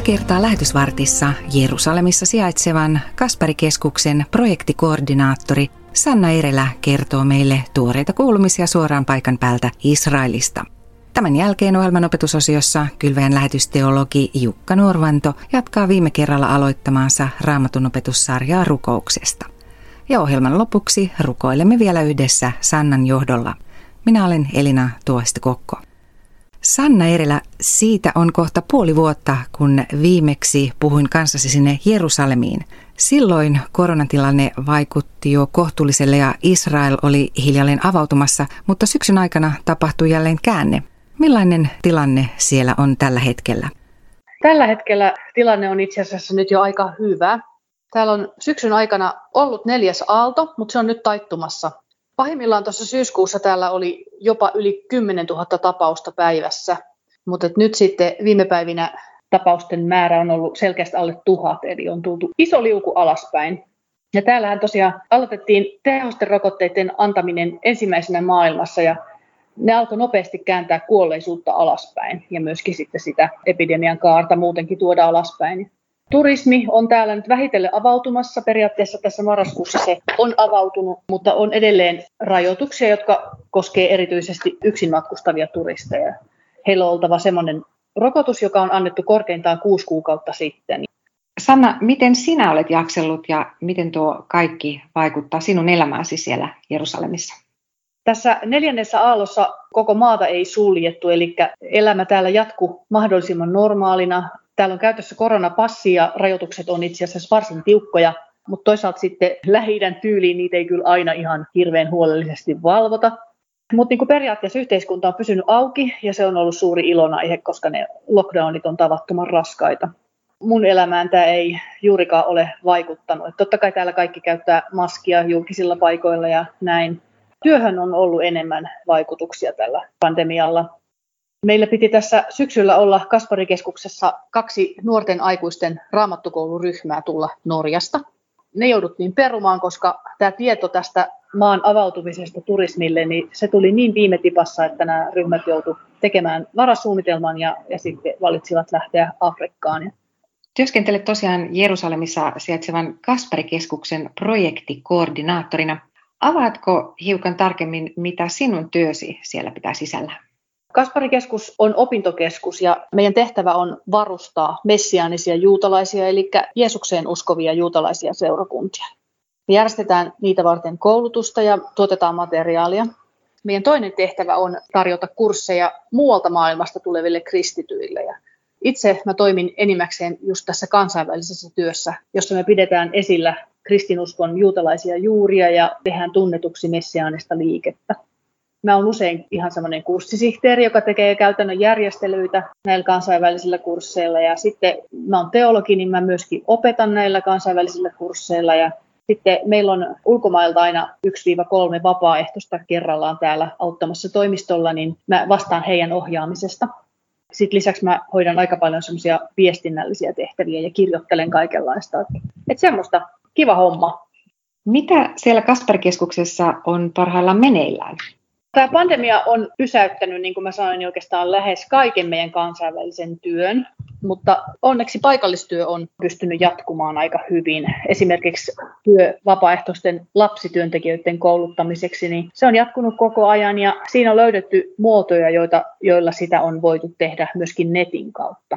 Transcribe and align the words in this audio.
Tällä 0.00 0.18
kertaa 0.18 0.42
lähetysvartissa 0.42 1.32
Jerusalemissa 1.52 2.26
sijaitsevan 2.26 3.00
Kasparikeskuksen 3.16 4.26
projektikoordinaattori 4.30 5.70
Sanna 5.92 6.30
Erelä 6.30 6.68
kertoo 6.80 7.24
meille 7.24 7.64
tuoreita 7.74 8.12
kuulumisia 8.12 8.66
suoraan 8.66 9.04
paikan 9.04 9.38
päältä 9.38 9.70
Israelista. 9.84 10.64
Tämän 11.12 11.36
jälkeen 11.36 11.76
ohjelmanopetusosiossa 11.76 12.86
kylväjän 12.98 13.34
lähetysteologi 13.34 14.30
Jukka 14.34 14.76
Nuorvanto 14.76 15.34
jatkaa 15.52 15.88
viime 15.88 16.10
kerralla 16.10 16.54
aloittamaansa 16.54 17.28
raamatun 17.40 17.86
opetussarjaa 17.86 18.64
rukouksesta. 18.64 19.46
Ja 20.08 20.20
ohjelman 20.20 20.58
lopuksi 20.58 21.12
rukoilemme 21.20 21.78
vielä 21.78 22.02
yhdessä 22.02 22.52
Sannan 22.60 23.06
johdolla. 23.06 23.54
Minä 24.06 24.24
olen 24.24 24.48
Elina 24.54 24.90
Tuoista 25.04 25.40
Kokko. 25.40 25.76
Sanna 26.62 27.06
Erelä, 27.06 27.40
siitä 27.60 28.12
on 28.14 28.32
kohta 28.32 28.62
puoli 28.70 28.96
vuotta, 28.96 29.36
kun 29.52 29.84
viimeksi 30.02 30.72
puhuin 30.80 31.08
kanssasi 31.10 31.48
sinne 31.48 31.78
Jerusalemiin. 31.84 32.64
Silloin 32.96 33.60
koronatilanne 33.72 34.50
vaikutti 34.66 35.32
jo 35.32 35.48
kohtuulliselle 35.52 36.16
ja 36.16 36.34
Israel 36.42 36.96
oli 37.02 37.30
hiljalleen 37.44 37.86
avautumassa, 37.86 38.46
mutta 38.66 38.86
syksyn 38.86 39.18
aikana 39.18 39.52
tapahtui 39.64 40.10
jälleen 40.10 40.36
käänne. 40.42 40.82
Millainen 41.18 41.70
tilanne 41.82 42.30
siellä 42.36 42.74
on 42.78 42.96
tällä 42.96 43.20
hetkellä? 43.20 43.68
Tällä 44.42 44.66
hetkellä 44.66 45.14
tilanne 45.34 45.70
on 45.70 45.80
itse 45.80 46.00
asiassa 46.00 46.34
nyt 46.34 46.50
jo 46.50 46.60
aika 46.60 46.92
hyvä. 46.98 47.38
Täällä 47.92 48.12
on 48.12 48.32
syksyn 48.40 48.72
aikana 48.72 49.14
ollut 49.34 49.66
neljäs 49.66 50.04
aalto, 50.08 50.54
mutta 50.58 50.72
se 50.72 50.78
on 50.78 50.86
nyt 50.86 51.02
taittumassa. 51.02 51.70
Pahimmillaan 52.20 52.64
tuossa 52.64 52.86
syyskuussa 52.86 53.40
täällä 53.40 53.70
oli 53.70 54.04
jopa 54.18 54.50
yli 54.54 54.84
10 54.88 55.26
000 55.26 55.44
tapausta 55.44 56.12
päivässä, 56.12 56.76
mutta 57.26 57.50
nyt 57.56 57.74
sitten 57.74 58.12
viime 58.24 58.44
päivinä 58.44 58.98
tapausten 59.30 59.86
määrä 59.86 60.20
on 60.20 60.30
ollut 60.30 60.56
selkeästi 60.56 60.96
alle 60.96 61.16
tuhat, 61.24 61.58
eli 61.62 61.88
on 61.88 62.02
tultu 62.02 62.30
iso 62.38 62.62
liuku 62.62 62.92
alaspäin. 62.92 63.64
Ja 64.14 64.22
täällähän 64.22 64.60
tosiaan 64.60 65.02
aloitettiin 65.10 65.80
tehosten 65.82 66.28
rokotteiden 66.28 66.92
antaminen 66.98 67.58
ensimmäisenä 67.62 68.20
maailmassa 68.20 68.82
ja 68.82 68.96
ne 69.56 69.74
alkoi 69.74 69.98
nopeasti 69.98 70.38
kääntää 70.38 70.80
kuolleisuutta 70.80 71.52
alaspäin 71.52 72.26
ja 72.30 72.40
myöskin 72.40 72.74
sitten 72.74 73.00
sitä 73.00 73.28
epidemian 73.46 73.98
kaarta 73.98 74.36
muutenkin 74.36 74.78
tuoda 74.78 75.06
alaspäin. 75.06 75.70
Turismi 76.10 76.66
on 76.68 76.88
täällä 76.88 77.14
nyt 77.14 77.28
vähitellen 77.28 77.74
avautumassa. 77.74 78.42
Periaatteessa 78.42 78.98
tässä 79.02 79.22
marraskuussa 79.22 79.78
se 79.78 79.98
on 80.18 80.34
avautunut, 80.36 80.98
mutta 81.10 81.34
on 81.34 81.52
edelleen 81.52 82.04
rajoituksia, 82.20 82.88
jotka 82.88 83.36
koskee 83.50 83.94
erityisesti 83.94 84.58
yksin 84.64 84.90
matkustavia 84.90 85.46
turisteja. 85.46 86.14
Heillä 86.66 86.84
on 86.84 86.92
oltava 86.92 87.18
semmoinen 87.18 87.62
rokotus, 87.96 88.42
joka 88.42 88.60
on 88.62 88.72
annettu 88.72 89.02
korkeintaan 89.02 89.60
kuusi 89.60 89.86
kuukautta 89.86 90.32
sitten. 90.32 90.84
Sanna, 91.40 91.78
miten 91.80 92.14
sinä 92.14 92.52
olet 92.52 92.70
jaksellut 92.70 93.28
ja 93.28 93.52
miten 93.60 93.92
tuo 93.92 94.24
kaikki 94.28 94.82
vaikuttaa 94.94 95.40
sinun 95.40 95.68
elämääsi 95.68 96.16
siellä 96.16 96.48
Jerusalemissa? 96.70 97.34
Tässä 98.04 98.40
neljännessä 98.44 99.00
aallossa 99.00 99.54
koko 99.72 99.94
maata 99.94 100.26
ei 100.26 100.44
suljettu, 100.44 101.08
eli 101.08 101.36
elämä 101.62 102.04
täällä 102.04 102.28
jatkuu 102.28 102.86
mahdollisimman 102.88 103.52
normaalina. 103.52 104.28
Täällä 104.60 104.72
on 104.72 104.78
käytössä 104.78 105.14
koronapassi 105.14 105.94
ja 105.94 106.12
rajoitukset 106.14 106.68
on 106.68 106.82
itse 106.82 107.04
asiassa 107.04 107.36
varsin 107.36 107.62
tiukkoja, 107.64 108.12
mutta 108.48 108.64
toisaalta 108.64 108.98
sitten 108.98 109.30
lähi 109.46 109.80
tyyliin 110.02 110.36
niitä 110.36 110.56
ei 110.56 110.64
kyllä 110.64 110.84
aina 110.86 111.12
ihan 111.12 111.46
hirveän 111.54 111.90
huolellisesti 111.90 112.62
valvota. 112.62 113.12
Mutta 113.72 113.94
niin 113.94 114.08
periaatteessa 114.08 114.58
yhteiskunta 114.58 115.08
on 115.08 115.14
pysynyt 115.14 115.44
auki 115.46 115.96
ja 116.02 116.14
se 116.14 116.26
on 116.26 116.36
ollut 116.36 116.56
suuri 116.56 116.88
ilonaihe, 116.88 117.38
koska 117.38 117.70
ne 117.70 117.86
lockdownit 118.08 118.66
on 118.66 118.76
tavattoman 118.76 119.30
raskaita. 119.30 119.88
Mun 120.42 120.64
elämään 120.64 121.10
tämä 121.10 121.24
ei 121.24 121.60
juurikaan 121.82 122.26
ole 122.26 122.50
vaikuttanut. 122.64 123.28
Et 123.28 123.34
totta 123.36 123.58
kai 123.58 123.72
täällä 123.72 123.92
kaikki 123.92 124.20
käyttää 124.20 124.62
maskia 124.72 125.22
julkisilla 125.22 125.76
paikoilla 125.76 126.28
ja 126.28 126.44
näin. 126.60 127.02
Työhön 127.42 127.78
on 127.78 127.94
ollut 127.94 128.22
enemmän 128.24 128.70
vaikutuksia 128.86 129.52
tällä 129.52 129.88
pandemialla. 130.00 130.79
Meillä 131.46 131.66
piti 131.66 131.88
tässä 131.88 132.24
syksyllä 132.30 132.76
olla 132.76 133.06
Kasparikeskuksessa 133.10 134.12
kaksi 134.30 134.74
nuorten 134.82 135.20
aikuisten 135.20 135.80
raamattukouluryhmää 135.92 137.02
tulla 137.02 137.28
Norjasta. 137.44 138.00
Ne 138.56 138.68
jouduttiin 138.68 139.12
perumaan, 139.12 139.60
koska 139.60 140.02
tämä 140.18 140.32
tieto 140.32 140.68
tästä 140.68 141.08
maan 141.36 141.60
avautumisesta 141.64 142.40
turismille, 142.40 143.04
niin 143.04 143.28
se 143.32 143.48
tuli 143.48 143.72
niin 143.72 143.94
viime 143.94 144.18
tipassa, 144.18 144.64
että 144.64 144.84
nämä 144.84 145.10
ryhmät 145.14 145.42
joutuivat 145.46 145.80
tekemään 146.00 146.46
varasuunnitelman 146.56 147.38
ja, 147.38 147.56
ja 147.68 147.78
sitten 147.78 148.14
valitsivat 148.20 148.72
lähteä 148.72 149.12
Afrikkaan. 149.20 149.92
Työskentelet 150.56 151.04
tosiaan 151.04 151.56
Jerusalemissa 151.56 152.32
sijaitsevan 152.36 152.98
Kasparikeskuksen 153.06 154.10
projektikoordinaattorina. 154.20 155.80
Avaatko 156.20 156.94
hiukan 157.04 157.34
tarkemmin, 157.34 157.92
mitä 157.96 158.28
sinun 158.28 158.70
työsi 158.70 159.18
siellä 159.22 159.50
pitää 159.50 159.74
sisällä? 159.74 160.29
Kasparikeskus 160.72 161.54
on 161.58 161.74
opintokeskus 161.76 162.62
ja 162.62 162.86
meidän 162.94 163.14
tehtävä 163.14 163.54
on 163.54 163.80
varustaa 163.90 164.58
messiaanisia 164.64 165.34
juutalaisia, 165.34 166.08
eli 166.08 166.30
Jeesukseen 166.54 167.08
uskovia 167.08 167.52
juutalaisia 167.52 168.14
seurakuntia. 168.14 168.84
Me 169.48 169.54
järjestetään 169.54 170.12
niitä 170.22 170.44
varten 170.44 170.78
koulutusta 170.78 171.42
ja 171.42 171.58
tuotetaan 171.74 172.14
materiaalia. 172.14 172.86
Meidän 173.44 173.62
toinen 173.62 173.92
tehtävä 173.96 174.36
on 174.36 174.56
tarjota 174.72 175.06
kursseja 175.06 175.72
muualta 175.92 176.30
maailmasta 176.30 176.80
tuleville 176.80 177.20
kristityille. 177.20 178.02
Ja 178.02 178.16
itse 178.64 179.02
mä 179.06 179.14
toimin 179.14 179.54
enimmäkseen 179.56 180.18
just 180.22 180.46
tässä 180.46 180.66
kansainvälisessä 180.66 181.50
työssä, 181.54 181.94
jossa 182.14 182.34
me 182.34 182.44
pidetään 182.44 182.90
esillä 182.92 183.46
kristinuskon 183.62 184.38
juutalaisia 184.38 184.96
juuria 184.96 185.50
ja 185.50 185.76
tehdään 185.84 186.12
tunnetuksi 186.12 186.68
messiaanista 186.68 187.38
liikettä. 187.38 187.94
Mä 188.62 188.76
olen 188.76 188.88
usein 188.88 189.26
ihan 189.30 189.50
semmoinen 189.50 189.82
kurssisihteeri, 189.82 190.64
joka 190.64 190.80
tekee 190.80 191.14
käytännön 191.14 191.60
järjestelyitä 191.60 192.42
näillä 192.66 192.84
kansainvälisillä 192.84 193.58
kursseilla. 193.58 194.20
Ja 194.20 194.36
sitten 194.36 194.78
mä 195.08 195.20
olen 195.20 195.30
teologi, 195.30 195.76
niin 195.76 195.90
mä 195.90 196.00
myöskin 196.00 196.42
opetan 196.46 196.94
näillä 196.94 197.20
kansainvälisillä 197.20 197.90
kursseilla. 197.90 198.54
Ja 198.54 198.70
sitten 199.06 199.38
meillä 199.44 199.72
on 199.72 199.96
ulkomailta 200.04 200.60
aina 200.60 200.88
1-3 201.06 201.10
vapaaehtoista 201.82 202.58
kerrallaan 202.58 203.18
täällä 203.18 203.50
auttamassa 203.58 204.12
toimistolla, 204.12 204.72
niin 204.72 204.96
mä 205.06 205.26
vastaan 205.28 205.64
heidän 205.64 205.92
ohjaamisesta. 205.92 206.68
Sitten 207.32 207.56
lisäksi 207.56 207.84
mä 207.84 208.00
hoidan 208.12 208.38
aika 208.38 208.56
paljon 208.56 208.82
semmoisia 208.82 209.20
viestinnällisiä 209.36 210.12
tehtäviä 210.12 210.60
ja 210.60 210.70
kirjoittelen 210.70 211.30
kaikenlaista. 211.30 212.00
Että 212.50 212.60
semmoista 212.60 213.00
kiva 213.34 213.54
homma. 213.54 214.06
Mitä 214.64 215.10
siellä 215.16 215.42
Kasperkeskuksessa 215.42 216.54
on 216.64 216.90
parhaillaan 216.96 217.40
meneillään? 217.40 217.96
Tämä 218.52 218.68
pandemia 218.72 219.20
on 219.26 219.48
pysäyttänyt, 219.58 220.22
niin 220.22 220.34
kuin 220.34 220.44
mä 220.44 220.52
sanoin, 220.52 220.86
oikeastaan 220.86 221.30
lähes 221.30 221.66
kaiken 221.68 222.08
meidän 222.08 222.30
kansainvälisen 222.30 223.20
työn, 223.20 223.66
mutta 224.02 224.42
onneksi 224.62 224.98
paikallistyö 224.98 225.66
on 225.66 225.88
pystynyt 226.02 226.40
jatkumaan 226.40 226.98
aika 226.98 227.18
hyvin. 227.30 227.64
Esimerkiksi 227.88 228.52
työ 228.84 229.18
vapaaehtoisten 229.24 230.06
lapsityöntekijöiden 230.14 231.18
kouluttamiseksi, 231.18 232.08
niin 232.08 232.30
se 232.34 232.46
on 232.46 232.56
jatkunut 232.56 232.94
koko 232.96 233.28
ajan 233.28 233.58
ja 233.58 233.76
siinä 233.90 234.10
on 234.10 234.16
löydetty 234.16 234.74
muotoja, 234.78 235.30
joita, 235.30 235.64
joilla 235.82 236.12
sitä 236.12 236.42
on 236.42 236.62
voitu 236.62 236.94
tehdä 236.98 237.28
myöskin 237.34 237.72
netin 237.72 238.12
kautta 238.12 238.56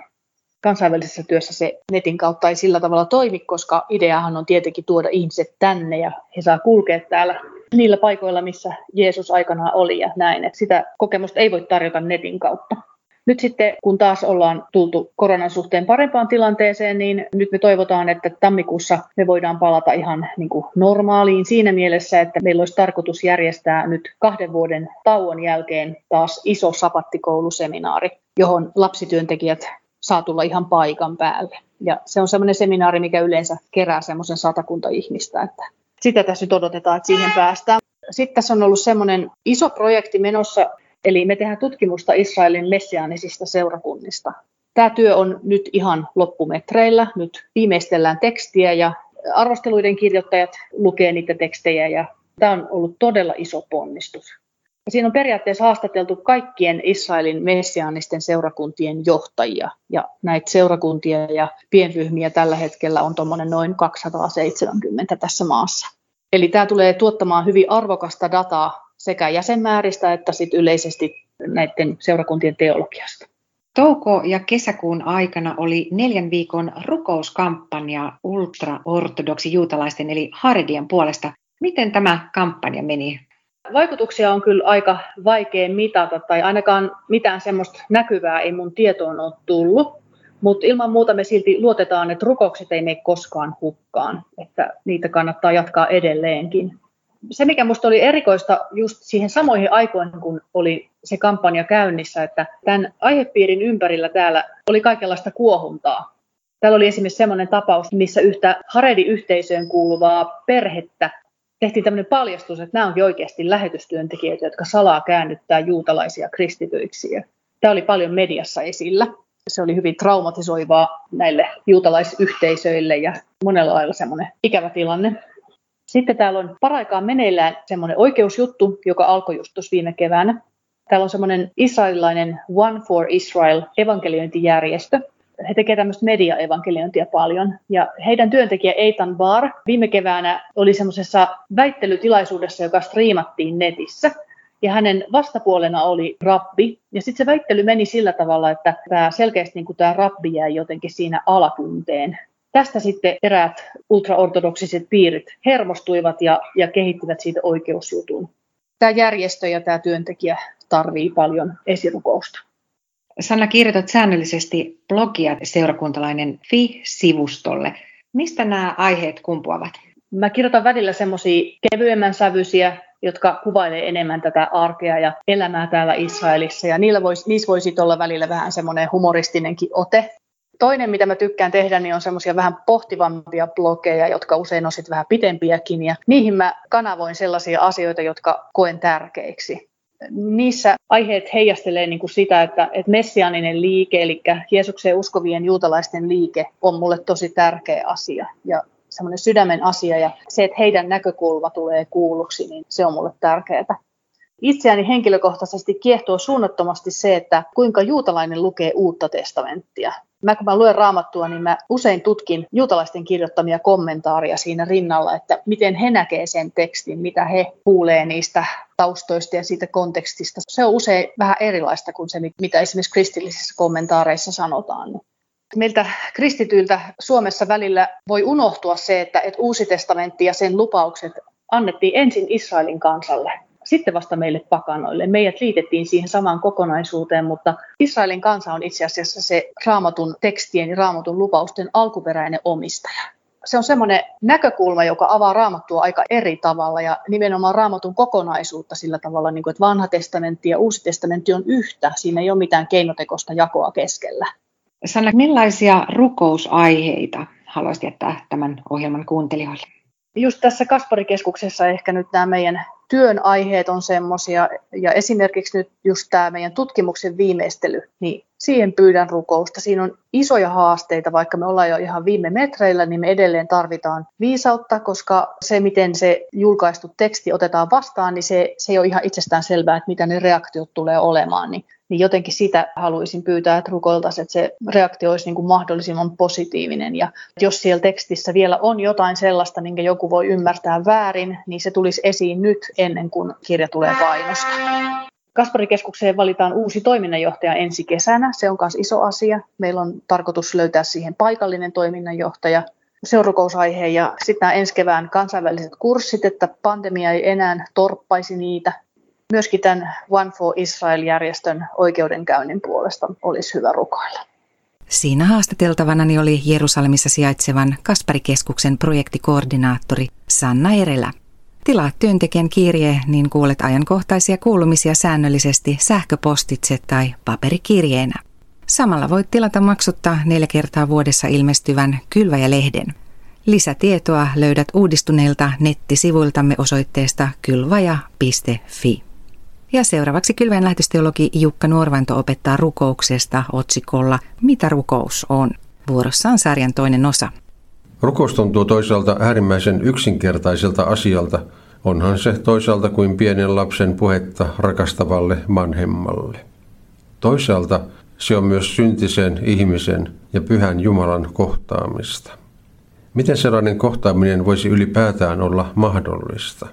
kansainvälisessä 0.63 1.24
työssä 1.28 1.53
se 1.53 1.79
netin 1.91 2.18
kautta 2.18 2.50
ei 2.50 2.56
sillä 2.56 2.79
tavalla 2.79 3.05
toimi, 3.05 3.40
koska 3.40 3.85
ideahan 3.90 4.38
on 4.38 4.46
tietenkin 4.46 4.85
tuoda 4.85 5.09
ihmiset 5.11 5.55
tänne 5.59 5.97
ja 5.97 6.11
he 6.35 6.41
saa 6.41 6.59
kulkea 6.59 6.99
täällä 7.09 7.41
niillä 7.76 7.97
paikoilla, 7.97 8.41
missä 8.41 8.73
Jeesus 8.93 9.32
aikanaan 9.32 9.72
oli 9.73 9.99
ja 9.99 10.11
näin. 10.16 10.43
Että 10.43 10.58
sitä 10.58 10.84
kokemusta 10.97 11.40
ei 11.40 11.52
voi 11.52 11.61
tarjota 11.61 11.99
netin 11.99 12.40
kautta. 12.40 12.76
Nyt 13.26 13.40
sitten, 13.40 13.76
kun 13.84 13.97
taas 13.97 14.23
ollaan 14.23 14.67
tultu 14.72 15.11
koronan 15.16 15.49
suhteen 15.49 15.85
parempaan 15.85 16.28
tilanteeseen, 16.28 16.97
niin 16.97 17.26
nyt 17.35 17.52
me 17.52 17.59
toivotaan, 17.59 18.09
että 18.09 18.32
tammikuussa 18.40 18.99
me 19.17 19.28
voidaan 19.28 19.59
palata 19.59 19.93
ihan 19.93 20.29
niin 20.38 20.49
kuin 20.49 20.66
normaaliin 20.76 21.46
siinä 21.46 21.72
mielessä, 21.72 22.22
että 22.22 22.40
meillä 22.43 22.61
olisi 22.61 22.76
tarkoitus 22.76 23.23
järjestää 23.23 23.88
nyt 23.88 24.16
kahden 24.20 24.53
vuoden 24.53 24.90
tauon 25.03 25.43
jälkeen 25.43 25.97
taas 26.09 26.41
iso 26.46 26.73
sapattikouluseminaari, 26.73 28.09
johon 28.40 28.72
lapsityöntekijät 28.76 29.67
saa 30.03 30.22
tulla 30.22 30.44
ihan 30.44 30.66
paikan 30.66 31.17
päälle. 31.17 31.58
Ja 31.79 31.97
se 32.05 32.22
on 32.22 32.28
semmoinen 32.28 32.55
seminaari, 32.55 33.00
mikä 33.00 33.22
yleensä 33.22 33.58
kerää 33.72 34.02
semmoisen 34.02 34.38
satakunta 34.38 34.90
ihmistä, 34.90 35.41
että 35.41 35.64
sitä 36.02 36.23
tässä 36.23 36.46
nyt 36.46 36.53
odotetaan, 36.53 36.97
että 36.97 37.08
siihen 37.08 37.32
päästään. 37.35 37.79
Sitten 38.11 38.35
tässä 38.35 38.53
on 38.53 38.64
ollut 38.64 38.79
semmoinen 38.79 39.32
iso 39.46 39.70
projekti 39.70 40.20
menossa, 40.20 40.70
eli 41.05 41.26
me 41.26 41.35
tehdään 41.35 41.58
tutkimusta 41.58 42.14
Israelin 42.14 42.70
messiaanisista 42.70 43.46
seurakunnista. 43.46 44.34
Tämä 44.73 44.90
työ 44.90 45.16
on 45.16 45.40
nyt 45.44 45.70
ihan 45.73 46.08
loppumetreillä. 46.16 47.08
Nyt 47.16 47.46
viimeistellään 47.55 48.20
tekstiä 48.20 48.73
ja 48.73 48.94
arvosteluiden 49.34 49.96
kirjoittajat 49.96 50.50
lukee 50.72 51.11
niitä 51.11 51.34
tekstejä 51.34 51.88
ja 51.88 52.05
tämä 52.40 52.52
on 52.52 52.67
ollut 52.72 52.96
todella 53.00 53.34
iso 53.38 53.66
ponnistus. 53.70 54.42
Siinä 54.90 55.08
on 55.08 55.12
periaatteessa 55.12 55.64
haastateltu 55.64 56.16
kaikkien 56.16 56.82
Israelin 56.84 57.44
messiaanisten 57.44 58.22
seurakuntien 58.22 59.06
johtajia. 59.06 59.70
Ja 59.90 60.09
näitä 60.22 60.52
seurakuntia 60.52 61.26
ja 61.26 61.47
pienryhmiä 61.70 62.30
tällä 62.30 62.56
hetkellä 62.56 63.02
on 63.02 63.16
tuommoinen 63.16 63.50
noin 63.50 63.76
270 63.76 65.16
tässä 65.16 65.46
maassa. 65.46 65.88
Eli 66.34 66.47
tämä 66.47 66.66
tulee 66.66 66.94
tuottamaan 66.94 67.46
hyvin 67.46 67.72
arvokasta 67.72 68.32
dataa 68.32 68.90
sekä 68.97 69.30
jäsenmääristä 69.30 70.14
että 70.14 70.32
sit 70.32 70.53
yleisesti 70.53 71.16
näiden 71.47 71.97
seurakuntien 72.00 72.56
teologiasta. 72.56 73.26
Touko- 73.76 74.22
ja 74.26 74.40
kesäkuun 74.40 75.02
aikana 75.02 75.56
oli 75.58 75.88
neljän 75.91 76.32
viikon 76.32 76.72
rukouskampanja 76.86 78.14
ultraortodoksi 78.24 79.53
juutalaisten 79.53 80.09
eli 80.09 80.32
Haredien 80.34 80.88
puolesta. 80.88 81.34
Miten 81.62 81.91
tämä 81.91 82.29
kampanja 82.34 82.84
meni? 82.84 83.20
Vaikutuksia 83.74 84.34
on 84.34 84.42
kyllä 84.42 84.64
aika 84.66 84.98
vaikea 85.24 85.70
mitata, 85.70 86.20
tai 86.20 86.42
ainakaan 86.42 86.92
mitään 87.10 87.42
semmoista 87.42 87.84
näkyvää 87.90 88.42
ei 88.42 88.52
mun 88.52 88.74
tietoon 88.74 89.20
ole 89.20 89.34
tullut. 89.46 90.04
Mutta 90.42 90.68
ilman 90.68 90.92
muuta 90.92 91.14
me 91.14 91.24
silti 91.24 91.62
luotetaan, 91.62 92.12
että 92.12 92.26
rukoukset 92.26 92.72
ei 92.72 92.82
mene 92.82 93.02
koskaan 93.04 93.56
hukkaan, 93.62 94.24
että 94.38 94.74
niitä 94.86 95.10
kannattaa 95.10 95.52
jatkaa 95.52 95.88
edelleenkin. 95.88 96.80
Se, 97.32 97.46
mikä 97.46 97.64
minusta 97.64 97.88
oli 97.88 98.02
erikoista 98.02 98.60
just 98.72 98.98
siihen 99.02 99.30
samoihin 99.30 99.72
aikoihin, 99.72 100.22
kun 100.22 100.42
oli 100.54 100.90
se 101.04 101.18
kampanja 101.18 101.64
käynnissä, 101.64 102.24
että 102.24 102.46
tämän 102.66 102.94
aihepiirin 103.02 103.62
ympärillä 103.62 104.10
täällä 104.10 104.44
oli 104.70 104.82
kaikenlaista 104.82 105.32
kuohuntaa. 105.32 106.16
Täällä 106.60 106.76
oli 106.76 106.88
esimerkiksi 106.88 107.18
sellainen 107.18 107.48
tapaus, 107.48 107.92
missä 107.92 108.22
yhtä 108.22 108.62
Haredi-yhteisöön 108.68 109.68
kuuluvaa 109.68 110.44
perhettä 110.46 111.22
tehtiin 111.64 111.84
tämmöinen 111.84 112.06
paljastus, 112.06 112.60
että 112.60 112.78
nämä 112.78 112.88
onkin 112.88 113.04
oikeasti 113.04 113.50
lähetystyöntekijöitä, 113.50 114.46
jotka 114.46 114.66
salaa 114.66 115.02
käännyttää 115.02 115.60
juutalaisia 115.60 116.30
kristityiksi. 116.30 117.08
Tämä 117.62 117.72
oli 117.72 117.82
paljon 117.82 118.14
mediassa 118.14 118.62
esillä. 118.62 119.08
Se 119.50 119.62
oli 119.62 119.76
hyvin 119.76 119.96
traumatisoivaa 119.96 121.06
näille 121.12 121.48
juutalaisyhteisöille 121.68 122.98
ja 122.98 123.14
monella 123.44 123.74
lailla 123.74 123.94
semmoinen 123.94 124.28
ikävä 124.44 124.70
tilanne. 124.70 125.16
Sitten 125.88 126.18
täällä 126.18 126.40
on 126.40 126.58
paraikaan 126.62 127.04
meneillään 127.04 127.58
semmoinen 127.66 127.98
oikeusjuttu, 127.98 128.80
joka 128.86 129.06
alkoi 129.06 129.38
just 129.38 129.54
tuossa 129.54 129.72
viime 129.72 129.94
keväänä. 129.94 130.42
Täällä 130.90 131.04
on 131.04 131.10
semmoinen 131.10 131.52
israelilainen 131.58 132.40
One 132.56 132.80
for 132.80 133.06
Israel 133.10 133.62
evankeliointijärjestö, 133.78 135.00
he 135.49 135.53
tekevät 135.53 135.78
tämmöistä 135.78 136.05
media-evankeliointia 136.05 137.05
paljon. 137.05 137.53
Ja 137.69 137.87
heidän 138.05 138.29
työntekijä 138.29 138.72
Eitan 138.72 139.17
Bar 139.17 139.49
viime 139.67 139.87
keväänä 139.87 140.49
oli 140.55 140.73
semmoisessa 140.73 141.28
väittelytilaisuudessa, 141.55 142.63
joka 142.63 142.81
striimattiin 142.81 143.59
netissä. 143.59 144.11
Ja 144.61 144.72
hänen 144.72 145.05
vastapuolena 145.11 145.84
oli 145.84 146.17
rabbi. 146.23 146.79
Ja 146.91 147.01
sitten 147.01 147.17
se 147.17 147.25
väittely 147.25 147.63
meni 147.63 147.85
sillä 147.85 148.13
tavalla, 148.13 148.51
että 148.51 148.73
tämä 148.90 149.11
selkeästi 149.11 149.59
niin 149.61 149.75
tämä 149.78 149.93
rabbi 149.93 150.34
jäi 150.34 150.55
jotenkin 150.55 150.91
siinä 150.91 151.22
alakunteen. 151.25 152.17
Tästä 152.51 152.79
sitten 152.79 153.16
eräät 153.23 153.72
ultraortodoksiset 153.90 154.87
piirit 154.90 155.25
hermostuivat 155.45 156.22
ja, 156.22 156.41
ja 156.57 156.67
kehittivät 156.67 157.19
siitä 157.19 157.40
oikeusjutun. 157.43 158.29
Tämä 158.79 158.91
järjestö 158.91 159.47
ja 159.47 159.61
tämä 159.61 159.79
työntekijä 159.79 160.37
tarvii 160.69 161.09
paljon 161.09 161.53
esirukousta. 161.67 162.53
Sanna, 163.20 163.48
kirjoitat 163.48 163.88
säännöllisesti 163.88 164.84
blogia 164.88 165.38
seurakuntalainen 165.44 166.40
Fi-sivustolle. 166.50 167.74
Mistä 168.14 168.46
nämä 168.46 168.76
aiheet 168.78 169.20
kumpuavat? 169.20 169.74
Mä 170.12 170.30
kirjoitan 170.30 170.64
välillä 170.64 170.94
semmoisia 170.94 171.58
kevyemmän 171.72 172.14
sävyisiä, 172.14 172.78
jotka 173.02 173.42
kuvailee 173.44 173.90
enemmän 173.90 174.22
tätä 174.22 174.48
arkea 174.52 175.00
ja 175.00 175.14
elämää 175.28 175.68
täällä 175.68 175.94
Israelissa. 175.94 176.68
Ja 176.68 176.78
niillä 176.78 177.04
vois, 177.04 177.28
niissä 177.28 177.48
voisi 177.48 177.76
olla 177.80 178.00
välillä 178.00 178.30
vähän 178.30 178.52
semmoinen 178.52 178.90
humoristinenkin 178.92 179.70
ote. 179.74 180.10
Toinen, 180.60 180.90
mitä 180.90 181.06
mä 181.06 181.16
tykkään 181.16 181.52
tehdä, 181.52 181.80
niin 181.80 181.96
on 181.96 182.02
semmoisia 182.02 182.36
vähän 182.36 182.58
pohtivampia 182.66 183.48
blogeja, 183.48 184.08
jotka 184.08 184.38
usein 184.38 184.66
on 184.66 184.72
sitten 184.72 184.92
vähän 184.92 185.06
pitempiäkin. 185.10 185.84
Ja 185.84 185.96
niihin 186.08 186.34
mä 186.34 186.54
kanavoin 186.70 187.16
sellaisia 187.16 187.60
asioita, 187.62 188.02
jotka 188.02 188.50
koen 188.54 188.80
tärkeiksi 188.80 189.72
niissä 190.11 190.76
aiheet 190.90 191.34
heijastelee 191.34 191.88
niin 191.88 192.00
kuin 192.00 192.09
sitä, 192.09 192.44
että, 192.44 192.70
että 192.73 192.91
messianinen 192.91 193.61
liike, 193.61 194.02
eli 194.02 194.22
Jeesukseen 194.52 194.97
uskovien 194.97 195.46
juutalaisten 195.46 196.09
liike, 196.09 196.46
on 196.61 196.79
mulle 196.79 196.97
tosi 196.97 197.29
tärkeä 197.29 197.84
asia 197.88 198.28
ja 198.46 198.61
semmoinen 198.90 199.17
sydämen 199.17 199.64
asia. 199.64 199.97
Ja 199.97 200.11
se, 200.29 200.44
että 200.44 200.55
heidän 200.59 200.90
näkökulma 200.90 201.50
tulee 201.50 201.85
kuulluksi, 201.85 202.47
niin 202.47 202.66
se 202.70 202.85
on 202.85 202.94
mulle 202.94 203.11
tärkeää. 203.20 203.76
Itseäni 204.41 204.88
henkilökohtaisesti 204.88 205.73
kiehtoo 205.73 206.17
suunnattomasti 206.17 206.91
se, 206.91 207.16
että 207.16 207.44
kuinka 207.55 207.82
juutalainen 207.82 208.44
lukee 208.44 208.72
uutta 208.76 209.09
testamenttia. 209.09 209.94
Mä 210.23 210.35
kun 210.35 210.46
mä 210.46 210.58
luen 210.58 210.76
raamattua, 210.76 211.28
niin 211.28 211.41
mä 211.41 211.58
usein 211.70 212.02
tutkin 212.02 212.47
juutalaisten 212.52 213.03
kirjoittamia 213.03 213.59
kommentaaria 213.59 214.38
siinä 214.38 214.66
rinnalla, 214.66 215.16
että 215.16 215.41
miten 215.46 215.76
he 215.76 215.91
näkee 215.91 216.26
sen 216.26 216.52
tekstin, 216.52 217.00
mitä 217.00 217.26
he 217.26 217.52
kuulee 217.64 218.05
niistä 218.05 218.46
taustoista 218.78 219.35
ja 219.35 219.43
siitä 219.43 219.67
kontekstista. 219.67 220.41
Se 220.47 220.66
on 220.66 220.73
usein 220.73 221.08
vähän 221.20 221.35
erilaista 221.40 221.93
kuin 221.93 222.09
se, 222.09 222.22
mitä 222.41 222.59
esimerkiksi 222.59 222.91
kristillisissä 222.91 223.53
kommentaareissa 223.58 224.31
sanotaan. 224.31 225.02
Meiltä 225.55 225.85
kristityiltä 226.14 226.79
Suomessa 226.99 227.47
välillä 227.47 227.87
voi 228.08 228.23
unohtua 228.23 228.75
se, 228.75 229.02
että, 229.02 229.20
että 229.20 229.41
Uusi 229.41 229.66
testamentti 229.66 230.25
ja 230.25 230.34
sen 230.34 230.58
lupaukset 230.58 231.14
annettiin 231.52 231.96
ensin 231.96 232.25
Israelin 232.29 232.79
kansalle 232.79 233.31
sitten 233.64 233.93
vasta 233.93 234.16
meille 234.16 234.41
pakanoille. 234.49 235.08
Meidät 235.08 235.41
liitettiin 235.41 235.85
siihen 235.85 236.09
samaan 236.09 236.40
kokonaisuuteen, 236.40 237.26
mutta 237.26 237.53
Israelin 237.79 238.22
kansa 238.22 238.53
on 238.53 238.64
itse 238.64 238.85
asiassa 238.85 239.22
se 239.22 239.52
raamatun 239.66 240.16
tekstien 240.22 240.69
ja 240.69 240.76
raamatun 240.76 241.17
lupausten 241.17 241.69
alkuperäinen 241.73 242.40
omistaja. 242.46 243.03
Se 243.45 243.57
on 243.57 243.63
semmoinen 243.63 243.99
näkökulma, 244.22 244.84
joka 244.84 245.05
avaa 245.09 245.34
raamattua 245.34 245.81
aika 245.81 246.03
eri 246.09 246.37
tavalla 246.37 246.81
ja 246.81 246.97
nimenomaan 247.09 247.55
raamatun 247.55 247.95
kokonaisuutta 247.95 248.75
sillä 248.75 248.99
tavalla, 248.99 249.31
niin 249.31 249.43
kuin, 249.43 249.51
että 249.51 249.59
vanha 249.59 249.87
testamentti 249.87 250.49
ja 250.49 250.59
uusi 250.59 250.84
testamentti 250.84 251.34
on 251.34 251.43
yhtä. 251.45 251.91
Siinä 251.95 252.22
ei 252.22 252.31
ole 252.31 252.37
mitään 252.37 252.67
keinotekosta 252.67 253.34
jakoa 253.34 253.72
keskellä. 253.72 254.25
Sanna, 254.85 255.11
millaisia 255.13 255.85
rukousaiheita 255.95 257.25
haluaisit 257.45 257.84
jättää 257.84 258.25
tämän 258.29 258.62
ohjelman 258.69 259.05
kuuntelijoille? 259.05 259.67
Just 260.15 260.41
tässä 260.41 260.65
Kasparikeskuksessa 260.65 261.67
ehkä 261.67 261.91
nyt 261.91 262.07
nämä 262.13 262.25
meidän 262.25 262.65
työn 262.89 263.25
aiheet 263.25 263.69
on 263.69 263.81
semmoisia, 263.81 264.50
ja 264.81 264.91
esimerkiksi 264.91 265.57
nyt 265.57 265.69
just 265.83 266.07
tämä 266.09 266.31
meidän 266.31 266.51
tutkimuksen 266.51 267.17
viimeistely, 267.17 267.81
niin 268.00 268.25
siihen 268.43 268.73
pyydän 268.73 269.09
rukousta. 269.09 269.62
Siinä 269.62 269.83
on 269.83 269.97
isoja 270.13 270.50
haasteita, 270.50 271.12
vaikka 271.12 271.38
me 271.38 271.45
ollaan 271.45 271.69
jo 271.69 271.77
ihan 271.77 272.05
viime 272.05 272.29
metreillä, 272.29 272.85
niin 272.85 273.00
me 273.00 273.12
edelleen 273.12 273.47
tarvitaan 273.47 274.07
viisautta, 274.19 274.79
koska 274.79 275.35
se, 275.41 275.59
miten 275.59 275.95
se 275.95 276.27
julkaistu 276.31 276.91
teksti 276.97 277.33
otetaan 277.33 277.67
vastaan, 277.71 278.13
niin 278.13 278.23
se, 278.23 278.53
se 278.57 278.71
ei 278.71 278.77
ole 278.77 278.88
ihan 278.88 279.01
itsestään 279.03 279.43
selvää, 279.43 279.77
että 279.77 279.88
mitä 279.88 280.05
ne 280.07 280.19
reaktiot 280.19 280.73
tulee 280.73 281.00
olemaan. 281.00 281.51
Niin 281.51 281.65
niin 281.89 282.00
jotenkin 282.00 282.33
sitä 282.33 282.71
haluaisin 282.75 283.23
pyytää, 283.23 283.57
että 283.57 283.71
rukoiltaisiin, 283.71 284.23
että 284.23 284.31
se 284.31 284.55
reaktio 284.73 285.12
olisi 285.12 285.25
niin 285.25 285.35
kuin 285.35 285.47
mahdollisimman 285.47 286.17
positiivinen. 286.17 286.95
Ja 286.95 287.12
jos 287.41 287.62
siellä 287.62 287.81
tekstissä 287.81 288.33
vielä 288.33 288.57
on 288.62 288.79
jotain 288.79 289.17
sellaista, 289.17 289.62
minkä 289.62 289.81
joku 289.81 290.09
voi 290.09 290.27
ymmärtää 290.27 290.85
väärin, 290.85 291.38
niin 291.47 291.62
se 291.62 291.71
tulisi 291.71 292.01
esiin 292.03 292.41
nyt 292.41 292.57
ennen 292.77 293.09
kuin 293.09 293.33
kirja 293.45 293.67
tulee 293.67 293.95
painosta. 294.00 294.47
Kasparikeskukseen 295.33 296.17
valitaan 296.17 296.53
uusi 296.53 296.81
toiminnanjohtaja 296.81 297.53
ensi 297.53 297.83
kesänä. 297.83 298.31
Se 298.33 298.49
on 298.49 298.57
myös 298.61 298.75
iso 298.75 299.01
asia. 299.01 299.39
Meillä 299.57 299.81
on 299.81 299.93
tarkoitus 300.07 300.55
löytää 300.55 300.83
siihen 300.83 301.15
paikallinen 301.15 301.71
toiminnanjohtaja 301.71 302.63
seurukousaihe 303.03 303.87
ja 303.87 304.13
sitten 304.23 304.47
nämä 304.47 304.53
ensi 304.53 304.73
kevään 304.73 305.09
kansainväliset 305.09 305.71
kurssit, 305.79 306.25
että 306.25 306.47
pandemia 306.61 307.11
ei 307.11 307.29
enää 307.29 307.65
torppaisi 307.73 308.37
niitä 308.37 308.73
myöskin 309.31 309.59
tämän 309.59 309.95
One 310.09 310.31
for 310.31 310.53
Israel-järjestön 310.55 311.67
oikeudenkäynnin 311.77 312.61
puolesta 312.61 313.07
olisi 313.21 313.53
hyvä 313.53 313.71
rukoilla. 313.71 314.19
Siinä 314.89 315.25
haastateltavana 315.25 316.03
oli 316.21 316.41
Jerusalemissa 316.45 317.09
sijaitsevan 317.09 317.75
Kasparikeskuksen 317.83 318.77
projektikoordinaattori 318.77 320.07
Sanna 320.29 320.73
Erelä. 320.73 321.11
Tilaa 321.63 321.91
työntekijän 322.00 322.50
kirje, 322.50 323.01
niin 323.08 323.29
kuulet 323.29 323.62
ajankohtaisia 323.62 324.38
kuulumisia 324.38 324.96
säännöllisesti 324.96 325.77
sähköpostitse 325.79 326.79
tai 326.88 327.15
paperikirjeenä. 327.25 328.22
Samalla 328.67 329.10
voit 329.10 329.32
tilata 329.32 329.62
maksutta 329.62 330.17
neljä 330.25 330.48
kertaa 330.48 330.89
vuodessa 330.89 331.27
ilmestyvän 331.27 332.00
Kylväjä-lehden. 332.10 332.93
Lisätietoa 333.46 334.27
löydät 334.36 334.67
uudistuneilta 334.74 335.51
nettisivuiltamme 335.60 336.55
osoitteesta 336.58 337.29
kylvaja.fi. 337.41 339.03
Ja 339.74 339.84
seuraavaksi 339.84 340.34
kylvän 340.34 340.63
lähetysteologi 340.63 341.29
Jukka 341.34 341.67
Nuorvanto 341.67 342.20
opettaa 342.20 342.58
rukouksesta 342.58 343.43
otsikolla 343.53 344.20
Mitä 344.41 344.70
rukous 344.70 345.25
on? 345.29 345.51
Vuorossa 345.88 346.29
on 346.29 346.39
sarjan 346.39 346.74
toinen 346.74 347.05
osa. 347.05 347.32
Rukous 348.03 348.33
tuntuu 348.33 348.65
toisaalta 348.65 349.17
äärimmäisen 349.19 349.81
yksinkertaiselta 349.81 350.83
asialta, 350.83 351.39
onhan 351.83 352.19
se 352.19 352.33
toisaalta 352.33 352.89
kuin 352.89 353.17
pienen 353.17 353.55
lapsen 353.55 353.93
puhetta 353.93 354.45
rakastavalle 354.57 355.38
vanhemmalle. 355.55 356.39
Toisaalta 357.19 357.79
se 358.17 358.38
on 358.38 358.43
myös 358.43 358.75
syntisen 358.75 359.39
ihmisen 359.43 360.10
ja 360.33 360.41
pyhän 360.41 360.79
Jumalan 360.79 361.29
kohtaamista. 361.33 362.38
Miten 363.13 363.38
sellainen 363.38 363.77
kohtaaminen 363.77 364.45
voisi 364.45 364.69
ylipäätään 364.69 365.41
olla 365.41 365.72
mahdollista? 365.75 366.67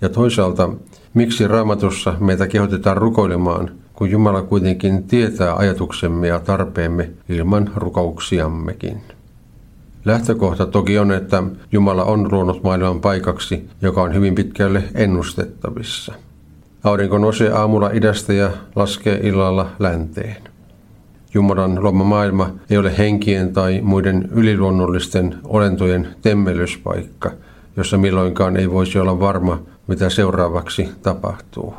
Ja 0.00 0.08
toisaalta, 0.08 0.68
miksi 1.14 1.48
raamatussa 1.48 2.14
meitä 2.20 2.46
kehotetaan 2.46 2.96
rukoilemaan, 2.96 3.70
kun 3.92 4.10
Jumala 4.10 4.42
kuitenkin 4.42 5.04
tietää 5.04 5.54
ajatuksemme 5.56 6.28
ja 6.28 6.40
tarpeemme 6.40 7.10
ilman 7.28 7.70
rukouksiammekin? 7.76 9.00
Lähtökohta 10.04 10.66
toki 10.66 10.98
on, 10.98 11.12
että 11.12 11.42
Jumala 11.72 12.04
on 12.04 12.28
luonut 12.32 12.62
maailman 12.62 13.00
paikaksi, 13.00 13.68
joka 13.82 14.02
on 14.02 14.14
hyvin 14.14 14.34
pitkälle 14.34 14.82
ennustettavissa. 14.94 16.14
Aurinko 16.84 17.18
nousee 17.18 17.52
aamulla 17.52 17.90
idästä 17.90 18.32
ja 18.32 18.50
laskee 18.76 19.20
illalla 19.22 19.70
länteen. 19.78 20.36
Jumalan 21.34 21.82
luoma 21.82 22.04
maailma 22.04 22.50
ei 22.70 22.78
ole 22.78 22.98
henkien 22.98 23.52
tai 23.52 23.80
muiden 23.82 24.28
yliluonnollisten 24.32 25.34
olentojen 25.44 26.08
temmelyspaikka, 26.22 27.30
jossa 27.76 27.98
milloinkaan 27.98 28.56
ei 28.56 28.70
voisi 28.70 28.98
olla 28.98 29.20
varma, 29.20 29.62
mitä 29.86 30.10
seuraavaksi 30.10 30.88
tapahtuu. 31.02 31.74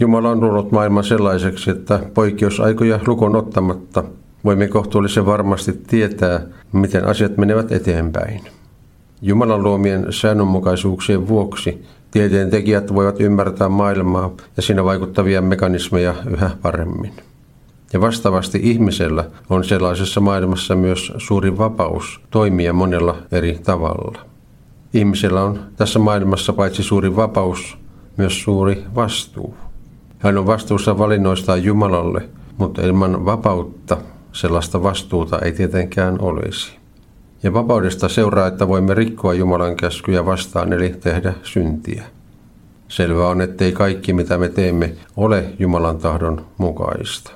Jumala 0.00 0.30
on 0.30 0.40
luonut 0.40 0.72
maailman 0.72 1.04
sellaiseksi, 1.04 1.70
että 1.70 2.00
poikkeusaikoja 2.14 3.00
lukon 3.06 3.36
ottamatta 3.36 4.04
voimme 4.44 4.68
kohtuullisen 4.68 5.26
varmasti 5.26 5.72
tietää, 5.72 6.40
miten 6.72 7.04
asiat 7.04 7.36
menevät 7.36 7.72
eteenpäin. 7.72 8.40
Jumalan 9.22 9.62
luomien 9.62 10.06
säännönmukaisuuksien 10.10 11.28
vuoksi 11.28 11.84
tieteen 12.10 12.50
tekijät 12.50 12.94
voivat 12.94 13.20
ymmärtää 13.20 13.68
maailmaa 13.68 14.30
ja 14.56 14.62
siinä 14.62 14.84
vaikuttavia 14.84 15.42
mekanismeja 15.42 16.14
yhä 16.30 16.50
paremmin. 16.62 17.12
Ja 17.92 18.00
vastaavasti 18.00 18.60
ihmisellä 18.62 19.24
on 19.50 19.64
sellaisessa 19.64 20.20
maailmassa 20.20 20.76
myös 20.76 21.12
suuri 21.18 21.58
vapaus 21.58 22.20
toimia 22.30 22.72
monella 22.72 23.16
eri 23.32 23.58
tavalla. 23.64 24.18
Ihmisellä 24.94 25.42
on 25.42 25.60
tässä 25.76 25.98
maailmassa 25.98 26.52
paitsi 26.52 26.82
suuri 26.82 27.16
vapaus, 27.16 27.78
myös 28.16 28.42
suuri 28.42 28.84
vastuu. 28.94 29.54
Hän 30.18 30.38
on 30.38 30.46
vastuussa 30.46 30.98
valinnoistaan 30.98 31.64
Jumalalle, 31.64 32.28
mutta 32.58 32.82
ilman 32.82 33.24
vapautta 33.24 33.96
sellaista 34.34 34.82
vastuuta 34.82 35.38
ei 35.38 35.52
tietenkään 35.52 36.20
olisi. 36.20 36.72
Ja 37.42 37.52
vapaudesta 37.52 38.08
seuraa, 38.08 38.46
että 38.46 38.68
voimme 38.68 38.94
rikkoa 38.94 39.34
Jumalan 39.34 39.76
käskyjä 39.76 40.26
vastaan, 40.26 40.72
eli 40.72 40.94
tehdä 41.00 41.34
syntiä. 41.42 42.04
Selvä 42.88 43.28
on, 43.28 43.40
ettei 43.40 43.72
kaikki 43.72 44.12
mitä 44.12 44.38
me 44.38 44.48
teemme 44.48 44.94
ole 45.16 45.44
Jumalan 45.58 45.98
tahdon 45.98 46.46
mukaista. 46.58 47.32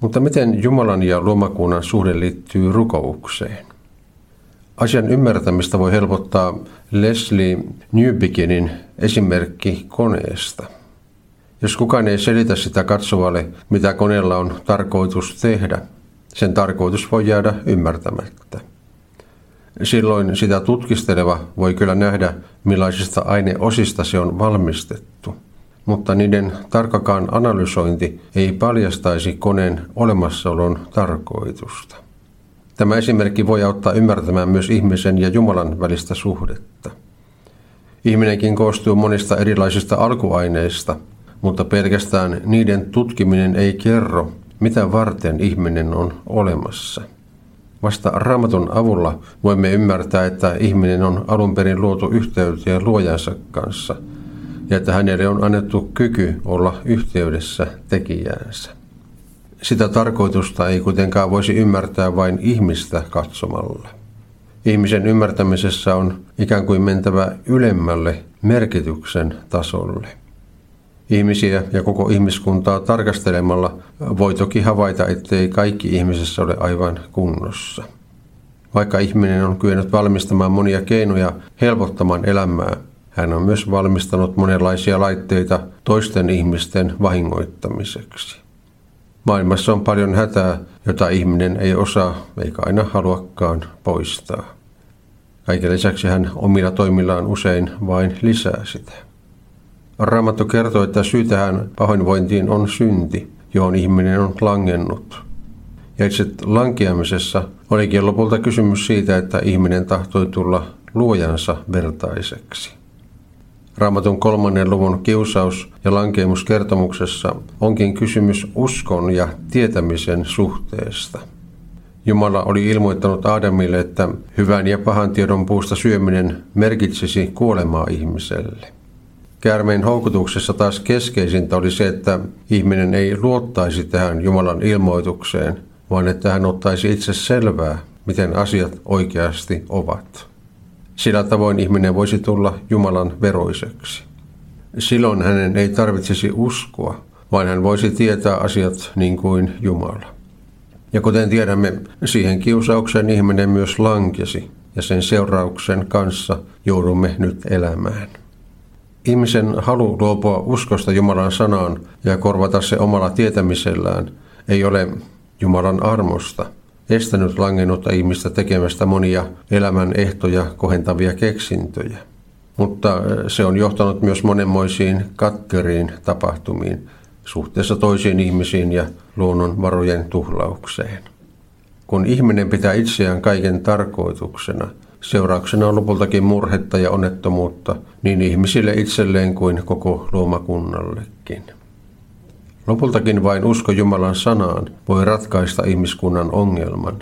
Mutta 0.00 0.20
miten 0.20 0.62
Jumalan 0.62 1.02
ja 1.02 1.20
luomakunnan 1.20 1.82
suhde 1.82 2.20
liittyy 2.20 2.72
rukoukseen? 2.72 3.66
Asian 4.76 5.10
ymmärtämistä 5.10 5.78
voi 5.78 5.92
helpottaa 5.92 6.58
Leslie 6.90 7.58
Newbiginin 7.92 8.70
esimerkki 8.98 9.86
koneesta. 9.88 10.66
Jos 11.62 11.76
kukaan 11.76 12.08
ei 12.08 12.18
selitä 12.18 12.56
sitä 12.56 12.84
katsovalle, 12.84 13.46
mitä 13.70 13.94
koneella 13.94 14.36
on 14.36 14.60
tarkoitus 14.64 15.40
tehdä, 15.40 15.78
sen 16.38 16.54
tarkoitus 16.54 17.12
voi 17.12 17.26
jäädä 17.26 17.54
ymmärtämättä. 17.66 18.60
Silloin 19.82 20.36
sitä 20.36 20.60
tutkisteleva 20.60 21.40
voi 21.56 21.74
kyllä 21.74 21.94
nähdä, 21.94 22.34
millaisista 22.64 23.20
aineosista 23.20 24.04
se 24.04 24.18
on 24.18 24.38
valmistettu– 24.38 25.36
mutta 25.88 26.14
niiden 26.14 26.52
tarkakaan 26.70 27.28
analysointi 27.30 28.20
ei 28.34 28.52
paljastaisi 28.52 29.32
koneen 29.32 29.80
olemassaolon 29.96 30.78
tarkoitusta. 30.94 31.96
Tämä 32.76 32.96
esimerkki 32.96 33.46
voi 33.46 33.62
auttaa 33.62 33.92
ymmärtämään 33.92 34.48
myös 34.48 34.70
ihmisen 34.70 35.18
ja 35.18 35.28
Jumalan 35.28 35.80
välistä 35.80 36.14
suhdetta. 36.14 36.90
Ihminenkin 38.04 38.56
koostuu 38.56 38.96
monista 38.96 39.36
erilaisista 39.36 39.96
alkuaineista, 39.96 40.96
mutta 41.40 41.64
pelkästään 41.64 42.40
niiden 42.44 42.86
tutkiminen 42.90 43.56
ei 43.56 43.72
kerro, 43.72 44.32
mitä 44.60 44.92
varten 44.92 45.40
ihminen 45.40 45.94
on 45.94 46.14
olemassa. 46.26 47.02
Vasta 47.82 48.10
raamatun 48.10 48.68
avulla 48.72 49.18
voimme 49.44 49.72
ymmärtää, 49.72 50.26
että 50.26 50.54
ihminen 50.60 51.02
on 51.02 51.24
alun 51.28 51.54
perin 51.54 51.80
luotu 51.80 52.08
yhteyteen 52.08 52.84
luojansa 52.84 53.34
kanssa– 53.50 53.96
ja 54.70 54.76
että 54.76 54.92
hänelle 54.92 55.28
on 55.28 55.44
annettu 55.44 55.90
kyky 55.94 56.40
olla 56.44 56.80
yhteydessä 56.84 57.66
tekijäänsä. 57.88 58.70
Sitä 59.62 59.88
tarkoitusta 59.88 60.68
ei 60.68 60.80
kuitenkaan 60.80 61.30
voisi 61.30 61.56
ymmärtää 61.56 62.16
vain 62.16 62.38
ihmistä 62.40 63.02
katsomalla. 63.10 63.88
Ihmisen 64.64 65.06
ymmärtämisessä 65.06 65.94
on 65.94 66.20
ikään 66.38 66.66
kuin 66.66 66.82
mentävä 66.82 67.32
ylemmälle 67.46 68.24
merkityksen 68.42 69.34
tasolle. 69.48 70.08
Ihmisiä 71.10 71.62
ja 71.72 71.82
koko 71.82 72.08
ihmiskuntaa 72.08 72.80
tarkastelemalla 72.80 73.78
voi 74.00 74.34
toki 74.34 74.60
havaita, 74.60 75.06
ettei 75.06 75.48
kaikki 75.48 75.88
ihmisessä 75.88 76.42
ole 76.42 76.56
aivan 76.60 77.00
kunnossa. 77.12 77.84
Vaikka 78.74 78.98
ihminen 78.98 79.44
on 79.44 79.58
kyennyt 79.58 79.92
valmistamaan 79.92 80.52
monia 80.52 80.82
keinoja 80.82 81.32
helpottamaan 81.60 82.24
elämää, 82.24 82.76
hän 83.10 83.32
on 83.32 83.42
myös 83.42 83.70
valmistanut 83.70 84.36
monenlaisia 84.36 85.00
laitteita 85.00 85.60
toisten 85.84 86.30
ihmisten 86.30 86.94
vahingoittamiseksi. 87.02 88.36
Maailmassa 89.24 89.72
on 89.72 89.80
paljon 89.80 90.14
hätää, 90.14 90.58
jota 90.86 91.08
ihminen 91.08 91.56
ei 91.56 91.74
osaa 91.74 92.26
eikä 92.44 92.62
aina 92.66 92.84
haluakaan 92.84 93.64
poistaa. 93.84 94.44
Kaiken 95.46 95.72
lisäksi 95.72 96.08
hän 96.08 96.30
omilla 96.36 96.70
toimillaan 96.70 97.26
usein 97.26 97.70
vain 97.86 98.18
lisää 98.22 98.60
sitä. 98.64 99.07
Raamattu 99.98 100.44
kertoo, 100.44 100.82
että 100.82 101.02
syy 101.02 101.24
tähän 101.24 101.70
pahoinvointiin 101.76 102.50
on 102.50 102.68
synti, 102.68 103.32
johon 103.54 103.74
ihminen 103.74 104.20
on 104.20 104.34
langennut. 104.40 105.22
Ja 105.98 106.06
itse 106.06 106.26
lankeamisessa 106.44 107.48
olikin 107.70 108.06
lopulta 108.06 108.38
kysymys 108.38 108.86
siitä, 108.86 109.16
että 109.16 109.38
ihminen 109.44 109.86
tahtoi 109.86 110.26
tulla 110.26 110.66
luojansa 110.94 111.56
vertaiseksi. 111.72 112.70
Raamatun 113.78 114.20
kolmannen 114.20 114.70
luvun 114.70 115.02
kiusaus- 115.02 115.68
ja 115.84 115.94
lankeemuskertomuksessa 115.94 117.34
onkin 117.60 117.94
kysymys 117.94 118.46
uskon 118.54 119.14
ja 119.14 119.28
tietämisen 119.50 120.24
suhteesta. 120.24 121.18
Jumala 122.06 122.42
oli 122.42 122.70
ilmoittanut 122.70 123.26
Aadamille, 123.26 123.80
että 123.80 124.08
hyvän 124.36 124.66
ja 124.66 124.78
pahan 124.78 125.10
tiedon 125.10 125.46
puusta 125.46 125.76
syöminen 125.76 126.42
merkitsisi 126.54 127.26
kuolemaa 127.34 127.86
ihmiselle. 127.90 128.77
Käärmeen 129.40 129.84
houkutuksessa 129.84 130.52
taas 130.52 130.80
keskeisintä 130.80 131.56
oli 131.56 131.70
se, 131.70 131.88
että 131.88 132.20
ihminen 132.50 132.94
ei 132.94 133.16
luottaisi 133.20 133.84
tähän 133.84 134.20
Jumalan 134.20 134.62
ilmoitukseen, 134.62 135.58
vaan 135.90 136.08
että 136.08 136.32
hän 136.32 136.46
ottaisi 136.46 136.92
itse 136.92 137.12
selvää, 137.12 137.78
miten 138.06 138.36
asiat 138.36 138.80
oikeasti 138.84 139.64
ovat. 139.68 140.26
Sillä 140.96 141.24
tavoin 141.24 141.58
ihminen 141.58 141.94
voisi 141.94 142.18
tulla 142.18 142.58
Jumalan 142.70 143.12
veroiseksi. 143.20 144.02
Silloin 144.78 145.22
hänen 145.22 145.56
ei 145.56 145.68
tarvitsisi 145.68 146.30
uskoa, 146.34 147.04
vaan 147.32 147.46
hän 147.46 147.62
voisi 147.62 147.90
tietää 147.90 148.36
asiat 148.36 148.92
niin 148.96 149.16
kuin 149.16 149.52
Jumala. 149.60 150.06
Ja 150.92 151.00
kuten 151.00 151.30
tiedämme, 151.30 151.80
siihen 152.04 152.40
kiusaukseen 152.40 153.10
ihminen 153.10 153.50
myös 153.50 153.78
lankesi, 153.78 154.50
ja 154.76 154.82
sen 154.82 155.02
seurauksen 155.02 155.86
kanssa 155.86 156.38
joudumme 156.66 157.16
nyt 157.18 157.46
elämään. 157.50 158.08
Ihmisen 159.04 159.54
halu 159.58 159.96
luopua 160.00 160.38
uskosta 160.46 160.92
Jumalan 160.92 161.32
sanaan 161.32 161.80
ja 162.04 162.16
korvata 162.16 162.60
se 162.60 162.78
omalla 162.78 163.10
tietämisellään 163.10 164.10
ei 164.48 164.64
ole 164.64 164.88
Jumalan 165.40 165.82
armosta– 165.82 166.46
estänyt 166.90 167.38
langennutta 167.38 167.92
ihmistä 167.92 168.30
tekemästä 168.30 168.86
monia 168.86 169.26
elämän 169.50 169.92
ehtoja 169.96 170.46
kohentavia 170.56 171.14
keksintöjä. 171.14 171.98
Mutta 172.56 173.02
se 173.28 173.44
on 173.44 173.56
johtanut 173.56 174.02
myös 174.02 174.22
monenmoisiin 174.22 175.04
katkeriin 175.16 175.92
tapahtumiin 176.04 176.88
suhteessa 177.24 177.76
toisiin 177.76 178.20
ihmisiin 178.20 178.72
ja 178.72 178.86
luonnonvarojen 179.16 180.04
tuhlaukseen. 180.04 180.98
Kun 181.86 182.06
ihminen 182.06 182.48
pitää 182.48 182.72
itseään 182.72 183.22
kaiken 183.22 183.60
tarkoituksena, 183.60 184.68
seurauksena 185.00 185.68
on 185.68 185.74
lopultakin 185.74 186.24
murhetta 186.24 186.78
ja 186.78 186.90
onnettomuutta 186.90 187.76
niin 188.02 188.22
ihmisille 188.22 188.72
itselleen 188.72 189.34
kuin 189.34 189.62
koko 189.64 190.08
luomakunnallekin. 190.12 191.42
Lopultakin 192.66 193.22
vain 193.22 193.44
usko 193.44 193.72
Jumalan 193.72 194.14
sanaan 194.14 194.70
voi 194.88 195.04
ratkaista 195.04 195.64
ihmiskunnan 195.66 196.32
ongelman, 196.32 196.98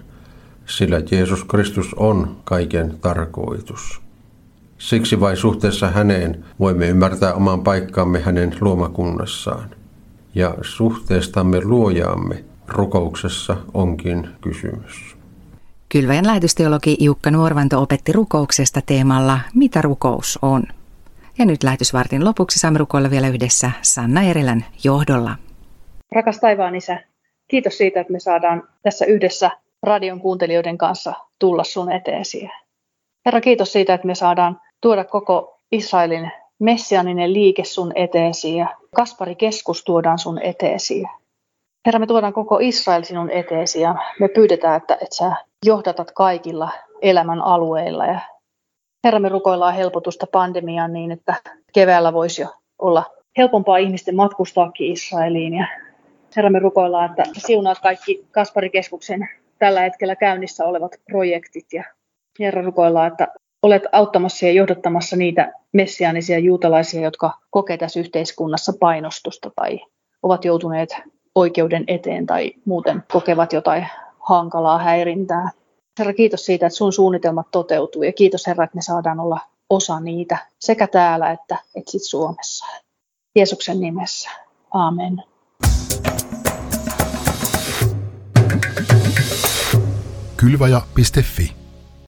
sillä 0.66 1.02
Jeesus 1.10 1.44
Kristus 1.44 1.94
on 1.94 2.36
kaiken 2.44 2.96
tarkoitus. 3.00 4.00
Siksi 4.78 5.20
vain 5.20 5.36
suhteessa 5.36 5.88
häneen 5.88 6.44
voimme 6.60 6.88
ymmärtää 6.88 7.34
oman 7.34 7.60
paikkaamme 7.60 8.20
hänen 8.20 8.54
luomakunnassaan. 8.60 9.70
Ja 10.34 10.54
suhteestamme 10.62 11.60
luojaamme 11.64 12.44
rukouksessa 12.68 13.56
onkin 13.74 14.28
kysymys. 14.40 15.15
Kylväjän 15.88 16.26
lähetysteologi 16.26 16.96
Jukka 17.00 17.30
Nuorvanto 17.30 17.82
opetti 17.82 18.12
rukouksesta 18.12 18.80
teemalla 18.86 19.38
Mitä 19.54 19.82
rukous 19.82 20.38
on? 20.42 20.62
Ja 21.38 21.46
nyt 21.46 21.62
lähetysvartin 21.62 22.24
lopuksi 22.24 22.58
saamme 22.58 22.78
rukoilla 22.78 23.10
vielä 23.10 23.28
yhdessä 23.28 23.70
Sanna 23.82 24.22
Erelän 24.22 24.64
johdolla. 24.84 25.36
Rakas 26.12 26.38
taivaan 26.38 26.74
isä, 26.74 27.02
kiitos 27.48 27.78
siitä, 27.78 28.00
että 28.00 28.12
me 28.12 28.20
saadaan 28.20 28.68
tässä 28.82 29.04
yhdessä 29.04 29.50
radion 29.82 30.20
kuuntelijoiden 30.20 30.78
kanssa 30.78 31.14
tulla 31.38 31.64
sun 31.64 31.92
eteesi. 31.92 32.48
Herra, 33.26 33.40
kiitos 33.40 33.72
siitä, 33.72 33.94
että 33.94 34.06
me 34.06 34.14
saadaan 34.14 34.60
tuoda 34.80 35.04
koko 35.04 35.60
Israelin 35.72 36.30
messianinen 36.58 37.32
liike 37.32 37.64
sun 37.64 37.92
eteesi 37.94 38.56
ja 38.56 38.76
Kaspari 38.94 39.34
Keskus 39.34 39.84
tuodaan 39.84 40.18
sun 40.18 40.42
eteesi. 40.42 41.04
Herra, 41.86 42.00
me 42.00 42.06
tuodaan 42.06 42.32
koko 42.32 42.58
Israel 42.62 43.02
sinun 43.02 43.30
eteesi 43.30 43.80
ja 43.80 43.94
me 44.20 44.28
pyydetään, 44.28 44.76
että, 44.76 44.94
että 44.94 45.16
sä 45.16 45.32
johdatat 45.66 46.10
kaikilla 46.10 46.70
elämän 47.02 47.40
alueilla. 47.40 48.06
Ja 48.06 48.20
Herra, 49.04 49.20
me 49.20 49.28
rukoillaan 49.28 49.74
helpotusta 49.74 50.26
pandemiaan 50.32 50.92
niin, 50.92 51.12
että 51.12 51.34
keväällä 51.74 52.12
voisi 52.12 52.42
jo 52.42 52.48
olla 52.78 53.04
helpompaa 53.38 53.76
ihmisten 53.76 54.16
matkustaakin 54.16 54.92
Israeliin. 54.92 55.54
Ja 55.54 55.66
Herra, 56.36 56.50
me 56.50 56.58
rukoillaan, 56.58 57.10
että 57.10 57.24
siunaat 57.38 57.78
kaikki 57.78 58.26
Kasparikeskuksen 58.30 59.28
tällä 59.58 59.80
hetkellä 59.80 60.16
käynnissä 60.16 60.64
olevat 60.64 60.92
projektit. 61.10 61.66
Ja 61.72 61.84
Herra, 62.40 62.62
rukoillaan, 62.62 63.12
että 63.12 63.28
olet 63.62 63.82
auttamassa 63.92 64.46
ja 64.46 64.52
johdattamassa 64.52 65.16
niitä 65.16 65.52
messiaanisia 65.72 66.38
juutalaisia, 66.38 67.00
jotka 67.00 67.30
kokee 67.50 67.76
tässä 67.76 68.00
yhteiskunnassa 68.00 68.72
painostusta 68.80 69.50
tai 69.56 69.80
ovat 70.22 70.44
joutuneet 70.44 70.96
oikeuden 71.36 71.84
eteen 71.86 72.26
tai 72.26 72.52
muuten 72.64 73.02
kokevat 73.12 73.52
jotain 73.52 73.86
hankalaa 74.18 74.78
häirintää. 74.78 75.50
Herra, 75.98 76.12
kiitos 76.12 76.46
siitä, 76.46 76.66
että 76.66 76.76
sun 76.76 76.92
suunnitelmat 76.92 77.46
toteutuu 77.50 78.02
ja 78.02 78.12
kiitos 78.12 78.46
Herra, 78.46 78.64
että 78.64 78.76
me 78.76 78.82
saadaan 78.82 79.20
olla 79.20 79.40
osa 79.70 80.00
niitä 80.00 80.38
sekä 80.58 80.86
täällä 80.86 81.30
että, 81.30 81.58
että 81.76 81.90
sit 81.90 82.02
Suomessa. 82.04 82.66
Jeesuksen 83.36 83.80
nimessä. 83.80 84.30
Amen. 84.70 85.22
Kylvaja.fi 90.36 91.65